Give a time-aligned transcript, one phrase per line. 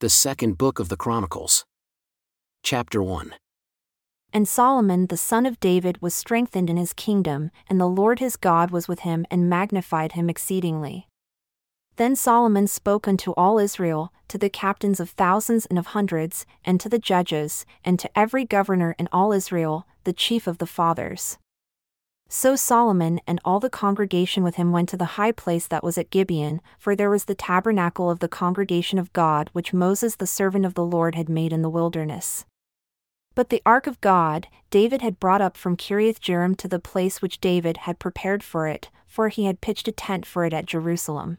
[0.00, 1.64] The second book of the Chronicles.
[2.62, 3.34] Chapter 1.
[4.32, 8.36] And Solomon the son of David was strengthened in his kingdom, and the Lord his
[8.36, 11.08] God was with him and magnified him exceedingly.
[11.96, 16.78] Then Solomon spoke unto all Israel, to the captains of thousands and of hundreds, and
[16.80, 21.38] to the judges, and to every governor in all Israel, the chief of the fathers.
[22.30, 25.96] So Solomon and all the congregation with him went to the high place that was
[25.96, 30.26] at Gibeon, for there was the tabernacle of the congregation of God which Moses the
[30.26, 32.44] servant of the Lord had made in the wilderness.
[33.34, 37.22] But the ark of God, David had brought up from Kiriath Jearim to the place
[37.22, 40.66] which David had prepared for it, for he had pitched a tent for it at
[40.66, 41.38] Jerusalem.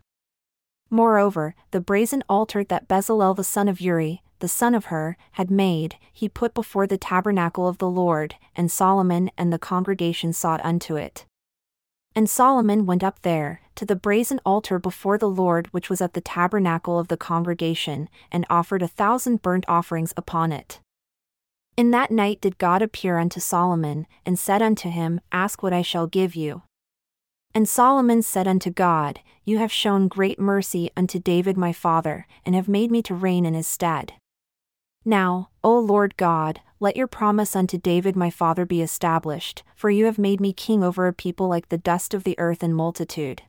[0.90, 5.52] Moreover, the brazen altar that Bezalel the son of Uri, the son of Hur, had
[5.52, 10.64] made, he put before the tabernacle of the Lord, and Solomon and the congregation sought
[10.64, 11.26] unto it.
[12.16, 16.14] And Solomon went up there, to the brazen altar before the Lord which was at
[16.14, 20.80] the tabernacle of the congregation, and offered a thousand burnt offerings upon it.
[21.78, 25.82] In that night did God appear unto Solomon, and said unto him, Ask what I
[25.82, 26.64] shall give you.
[27.54, 32.54] And Solomon said unto God, You have shown great mercy unto David my father, and
[32.54, 34.14] have made me to reign in his stead.
[35.06, 40.06] Now, O Lord God, let your promise unto David my father be established, for you
[40.06, 43.44] have made me king over a people like the dust of the earth in multitude.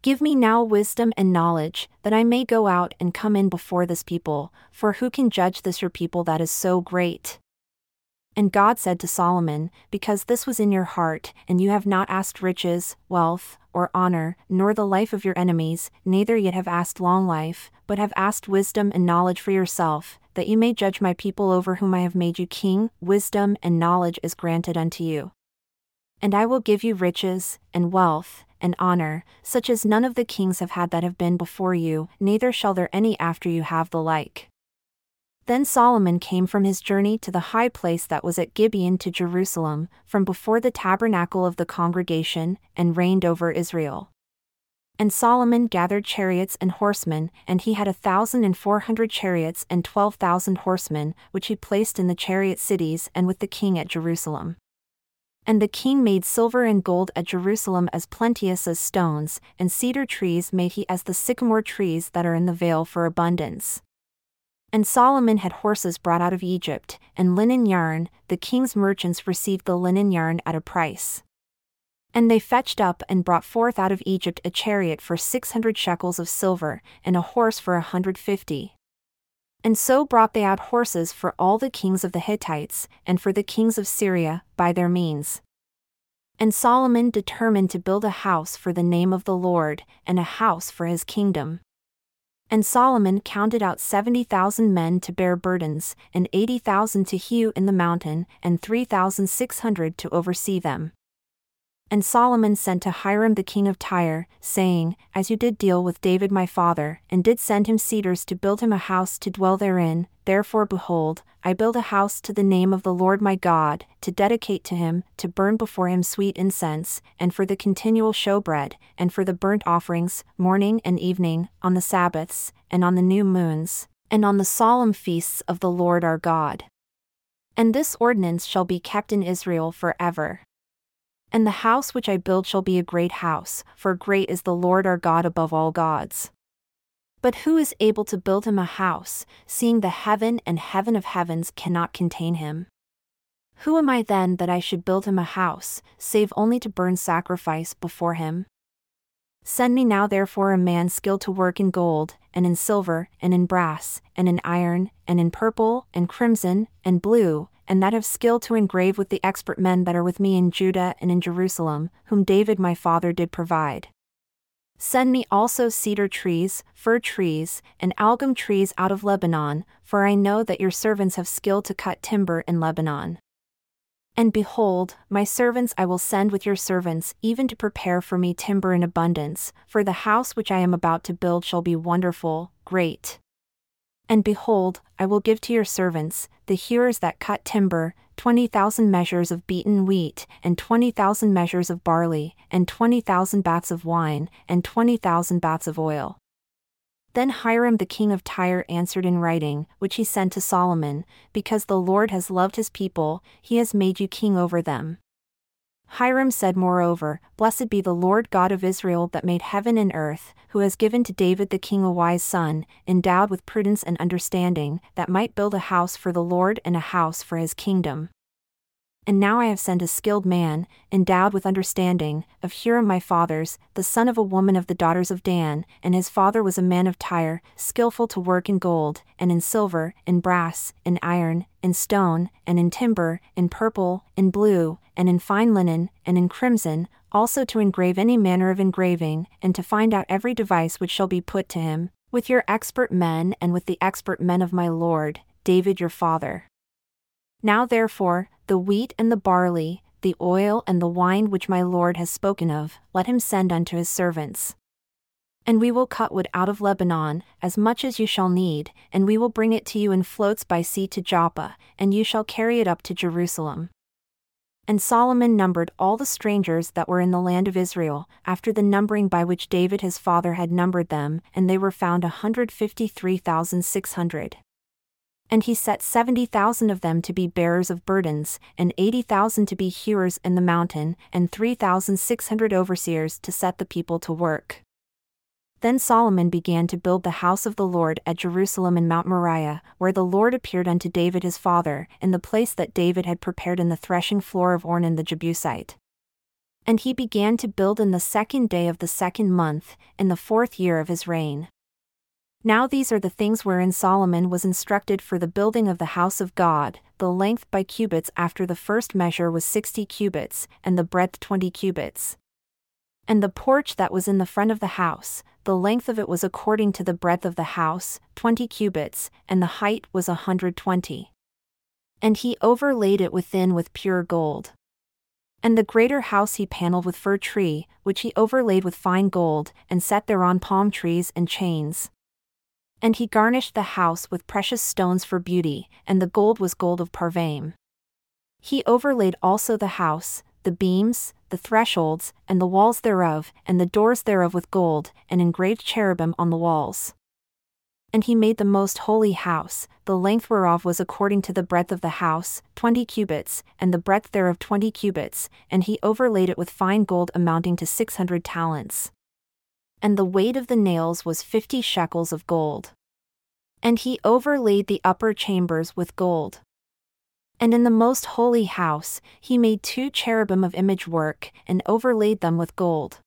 [0.00, 3.84] Give me now wisdom and knowledge, that I may go out and come in before
[3.84, 7.38] this people, for who can judge this your people that is so great?
[8.36, 12.08] And God said to Solomon, Because this was in your heart, and you have not
[12.08, 17.00] asked riches, wealth, or honor, nor the life of your enemies, neither yet have asked
[17.00, 21.14] long life, but have asked wisdom and knowledge for yourself, that you may judge my
[21.14, 25.30] people over whom I have made you king, wisdom and knowledge is granted unto you.
[26.20, 30.24] And I will give you riches, and wealth, and honor, such as none of the
[30.24, 33.90] kings have had that have been before you, neither shall there any after you have
[33.90, 34.47] the like.
[35.48, 39.10] Then Solomon came from his journey to the high place that was at Gibeon to
[39.10, 44.10] Jerusalem, from before the tabernacle of the congregation, and reigned over Israel.
[44.98, 49.64] And Solomon gathered chariots and horsemen, and he had a thousand and four hundred chariots
[49.70, 53.78] and twelve thousand horsemen, which he placed in the chariot cities and with the king
[53.78, 54.56] at Jerusalem.
[55.46, 60.04] And the king made silver and gold at Jerusalem as plenteous as stones, and cedar
[60.04, 63.80] trees made he as the sycamore trees that are in the vale for abundance.
[64.72, 69.64] And Solomon had horses brought out of Egypt, and linen yarn, the king's merchants received
[69.64, 71.22] the linen yarn at a price.
[72.12, 75.78] And they fetched up and brought forth out of Egypt a chariot for six hundred
[75.78, 78.74] shekels of silver, and a horse for a hundred fifty.
[79.64, 83.32] And so brought they out horses for all the kings of the Hittites, and for
[83.32, 85.40] the kings of Syria, by their means.
[86.38, 90.22] And Solomon determined to build a house for the name of the Lord, and a
[90.22, 91.60] house for his kingdom.
[92.50, 97.52] And Solomon counted out seventy thousand men to bear burdens, and eighty thousand to hew
[97.54, 100.92] in the mountain, and three thousand six hundred to oversee them.
[101.90, 106.02] And Solomon sent to Hiram the king of Tyre, saying, As you did deal with
[106.02, 109.56] David my father, and did send him cedars to build him a house to dwell
[109.56, 113.86] therein, therefore behold, I build a house to the name of the Lord my God,
[114.02, 118.74] to dedicate to him, to burn before him sweet incense, and for the continual showbread,
[118.98, 123.24] and for the burnt offerings, morning and evening, on the Sabbaths, and on the new
[123.24, 126.64] moons, and on the solemn feasts of the Lord our God.
[127.56, 130.42] And this ordinance shall be kept in Israel for ever.
[131.32, 134.54] And the house which I build shall be a great house, for great is the
[134.54, 136.30] Lord our God above all gods.
[137.20, 141.04] But who is able to build him a house, seeing the heaven and heaven of
[141.04, 142.66] heavens cannot contain him?
[143.62, 146.96] Who am I then that I should build him a house, save only to burn
[146.96, 148.46] sacrifice before him?
[149.42, 153.34] Send me now therefore a man skilled to work in gold, and in silver, and
[153.34, 158.04] in brass, and in iron, and in purple, and crimson, and blue, and that have
[158.04, 161.20] skill to engrave with the expert men that are with me in Judah and in
[161.20, 163.88] Jerusalem, whom David my father did provide.
[164.78, 170.14] Send me also cedar trees, fir trees, and algum trees out of Lebanon, for I
[170.14, 173.18] know that your servants have skill to cut timber in Lebanon.
[174.16, 178.34] And behold, my servants I will send with your servants, even to prepare for me
[178.34, 182.52] timber in abundance, for the house which I am about to build shall be wonderful,
[182.64, 183.18] great.
[184.08, 188.90] And behold, I will give to your servants, the hewers that cut timber, twenty thousand
[188.90, 193.84] measures of beaten wheat, and twenty thousand measures of barley, and twenty thousand baths of
[193.84, 196.18] wine, and twenty thousand baths of oil.
[197.14, 201.64] Then Hiram the king of Tyre answered in writing, which he sent to Solomon, Because
[201.64, 204.98] the Lord has loved his people, he has made you king over them.
[205.92, 210.34] Hiram said moreover, Blessed be the Lord God of Israel that made heaven and earth,
[210.50, 214.80] who has given to David the king a wise son, endowed with prudence and understanding,
[214.94, 218.10] that might build a house for the Lord and a house for his kingdom.
[219.08, 223.58] And now I have sent a skilled man, endowed with understanding, of Huram my father's,
[223.72, 226.62] the son of a woman of the daughters of Dan, and his father was a
[226.62, 231.46] man of Tyre, skillful to work in gold, and in silver, in brass, in iron,
[231.62, 236.28] in stone, and in timber, in purple, in blue, and in fine linen, and in
[236.28, 240.90] crimson, also to engrave any manner of engraving, and to find out every device which
[240.90, 244.52] shall be put to him, with your expert men and with the expert men of
[244.52, 246.44] my lord, David your father.
[247.42, 251.96] Now therefore, the wheat and the barley, the oil and the wine which my Lord
[251.96, 254.56] has spoken of, let him send unto his servants.
[255.46, 259.06] And we will cut wood out of Lebanon, as much as you shall need, and
[259.06, 262.24] we will bring it to you in floats by sea to Joppa, and you shall
[262.24, 263.70] carry it up to Jerusalem.
[264.66, 268.62] And Solomon numbered all the strangers that were in the land of Israel, after the
[268.62, 272.52] numbering by which David his father had numbered them, and they were found a hundred
[272.52, 274.36] fifty three thousand six hundred.
[275.30, 279.46] And he set seventy thousand of them to be bearers of burdens, and eighty thousand
[279.48, 283.66] to be hewers in the mountain, and three thousand six hundred overseers to set the
[283.66, 284.62] people to work.
[285.60, 289.60] Then Solomon began to build the house of the Lord at Jerusalem in Mount Moriah,
[289.76, 293.58] where the Lord appeared unto David his father, in the place that David had prepared
[293.58, 295.76] in the threshing floor of Ornan the Jebusite.
[296.64, 300.16] And he began to build in the second day of the second month, in the
[300.16, 301.48] fourth year of his reign.
[302.44, 306.20] Now these are the things wherein Solomon was instructed for the building of the house
[306.20, 306.78] of God.
[306.98, 311.50] The length by cubits after the first measure was sixty cubits, and the breadth twenty
[311.50, 312.16] cubits.
[313.08, 316.08] And the porch that was in the front of the house, the length of it
[316.08, 320.14] was according to the breadth of the house, twenty cubits, and the height was a
[320.14, 321.12] hundred twenty.
[322.00, 324.52] And he overlaid it within with pure gold.
[325.42, 329.52] And the greater house he panelled with fir tree, which he overlaid with fine gold,
[329.68, 331.90] and set thereon palm trees and chains.
[332.80, 336.80] And he garnished the house with precious stones for beauty, and the gold was gold
[336.80, 337.54] of Parvaim.
[338.40, 343.66] He overlaid also the house, the beams, the thresholds, and the walls thereof, and the
[343.66, 346.94] doors thereof with gold, and engraved cherubim on the walls.
[347.92, 351.72] And he made the most holy house, the length whereof was according to the breadth
[351.72, 356.38] of the house, twenty cubits, and the breadth thereof twenty cubits, and he overlaid it
[356.38, 358.92] with fine gold amounting to six hundred talents
[359.82, 362.72] and the weight of the nails was fifty shekels of gold.
[363.62, 366.40] And he overlaid the upper chambers with gold.
[367.40, 372.20] And in the most holy house, he made two cherubim of image work, and overlaid
[372.20, 373.00] them with gold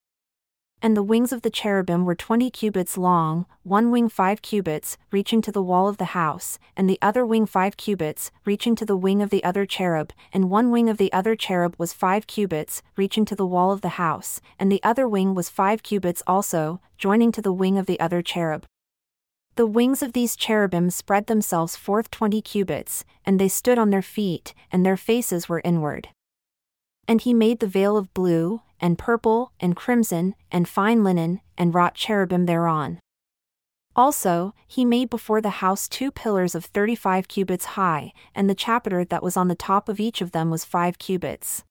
[0.81, 5.41] and the wings of the cherubim were twenty cubits long, one wing five cubits, reaching
[5.41, 8.97] to the wall of the house, and the other wing five cubits, reaching to the
[8.97, 12.81] wing of the other cherub, and one wing of the other cherub was five cubits,
[12.95, 16.81] reaching to the wall of the house, and the other wing was five cubits also,
[16.97, 18.65] joining to the wing of the other cherub.
[19.55, 24.01] The wings of these cherubim spread themselves forth twenty cubits, and they stood on their
[24.01, 26.07] feet, and their faces were inward.
[27.07, 31.73] And he made the veil of blue, and purple, and crimson, and fine linen, and
[31.73, 32.99] wrought cherubim thereon.
[33.95, 38.55] Also, he made before the house two pillars of thirty five cubits high, and the
[38.55, 41.63] chapiter that was on the top of each of them was five cubits.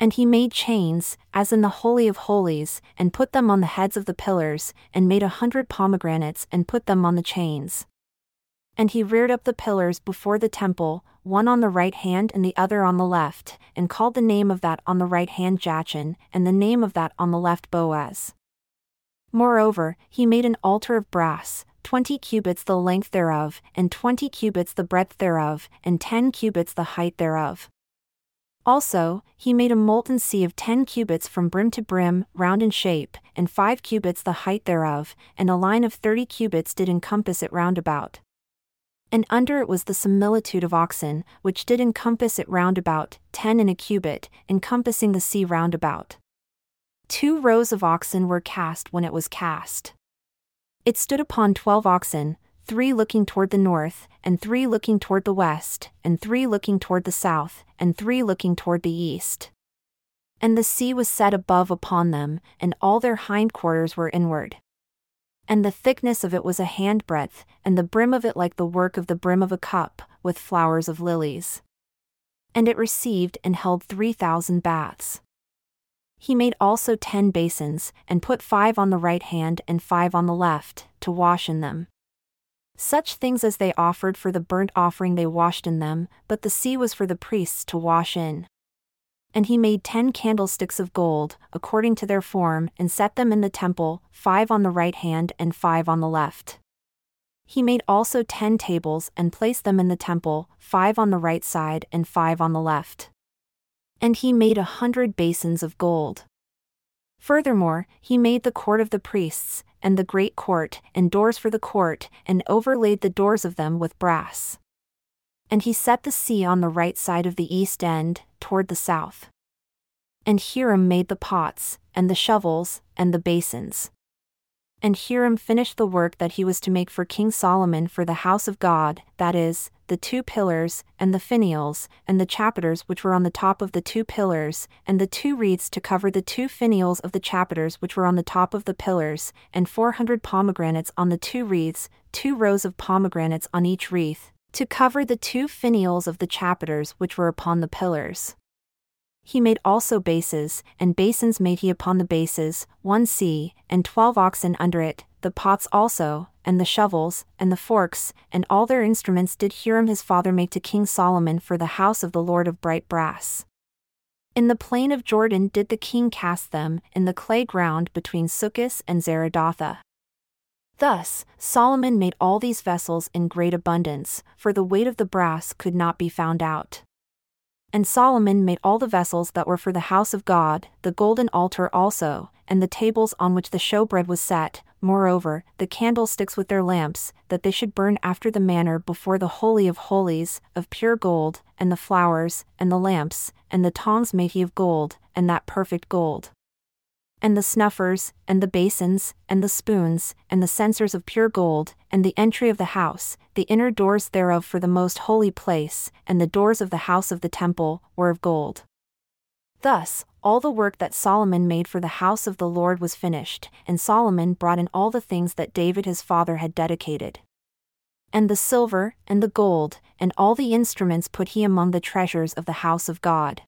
[0.00, 3.66] And he made chains, as in the Holy of Holies, and put them on the
[3.66, 7.86] heads of the pillars, and made a hundred pomegranates and put them on the chains.
[8.76, 12.44] And he reared up the pillars before the temple, one on the right hand and
[12.44, 15.60] the other on the left, and called the name of that on the right hand
[15.60, 18.34] Jachin, and the name of that on the left Boaz.
[19.32, 24.72] Moreover, he made an altar of brass, twenty cubits the length thereof, and twenty cubits
[24.72, 27.70] the breadth thereof, and ten cubits the height thereof.
[28.64, 32.70] Also, he made a molten sea of ten cubits from brim to brim, round in
[32.70, 37.42] shape, and five cubits the height thereof, and a line of thirty cubits did encompass
[37.42, 38.20] it round about
[39.12, 43.60] and under it was the similitude of oxen, which did encompass it round about, ten
[43.60, 46.16] in a cubit, encompassing the sea round about.
[47.08, 49.92] Two rows of oxen were cast when it was cast.
[50.84, 55.34] It stood upon twelve oxen, three looking toward the north, and three looking toward the
[55.34, 59.50] west, and three looking toward the south, and three looking toward the east.
[60.40, 64.56] And the sea was set above upon them, and all their hindquarters were inward
[65.48, 68.66] and the thickness of it was a handbreadth, and the brim of it like the
[68.66, 71.62] work of the brim of a cup, with flowers of lilies.
[72.54, 75.20] And it received and held three thousand baths.
[76.18, 80.26] He made also ten basins, and put five on the right hand and five on
[80.26, 81.88] the left, to wash in them.
[82.76, 86.50] Such things as they offered for the burnt offering they washed in them, but the
[86.50, 88.46] sea was for the priests to wash in.
[89.36, 93.42] And he made ten candlesticks of gold, according to their form, and set them in
[93.42, 96.58] the temple, five on the right hand and five on the left.
[97.44, 101.44] He made also ten tables and placed them in the temple, five on the right
[101.44, 103.10] side and five on the left.
[104.00, 106.24] And he made a hundred basins of gold.
[107.20, 111.50] Furthermore, he made the court of the priests, and the great court, and doors for
[111.50, 114.58] the court, and overlaid the doors of them with brass.
[115.50, 118.76] And he set the sea on the right side of the east end, toward the
[118.76, 119.28] south.
[120.24, 123.90] And Hiram made the pots, and the shovels, and the basins.
[124.82, 128.24] And Hiram finished the work that he was to make for King Solomon for the
[128.24, 133.02] house of God, that is, the two pillars, and the finials, and the chapiters which
[133.02, 136.20] were on the top of the two pillars, and the two wreaths to cover the
[136.20, 139.92] two finials of the chapiters which were on the top of the pillars, and four
[139.92, 145.04] hundred pomegranates on the two wreaths, two rows of pomegranates on each wreath, to cover
[145.04, 148.36] the two finials of the chapiters which were upon the pillars.
[149.22, 154.16] He made also bases, and basins made he upon the bases, one sea, and twelve
[154.16, 158.82] oxen under it, the pots also, and the shovels, and the forks, and all their
[158.82, 162.48] instruments did Hiram his father make to King Solomon for the house of the Lord
[162.48, 163.44] of bright brass.
[164.34, 168.26] In the plain of Jordan did the king cast them, in the clay ground between
[168.26, 169.80] Succoth and Zarathana.
[170.78, 175.54] Thus, Solomon made all these vessels in great abundance, for the weight of the brass
[175.54, 176.82] could not be found out.
[177.72, 181.30] And Solomon made all the vessels that were for the house of God, the golden
[181.32, 186.48] altar also, and the tables on which the showbread was set, moreover, the candlesticks with
[186.48, 190.68] their lamps, that they should burn after the manner before the Holy of Holies, of
[190.68, 194.98] pure gold, and the flowers, and the lamps, and the tongs made he of gold,
[195.14, 196.30] and that perfect gold
[197.22, 201.74] and the snuffers, and the basins, and the spoons, and the censers of pure gold,
[201.90, 205.90] and the entry of the house, the inner doors thereof for the most holy place,
[206.06, 208.64] and the doors of the house of the temple, were of gold.
[209.62, 213.48] Thus, all the work that Solomon made for the house of the Lord was finished,
[213.66, 217.20] and Solomon brought in all the things that David his father had dedicated.
[218.12, 222.32] And the silver, and the gold, and all the instruments put he among the treasures
[222.34, 223.42] of the house of God.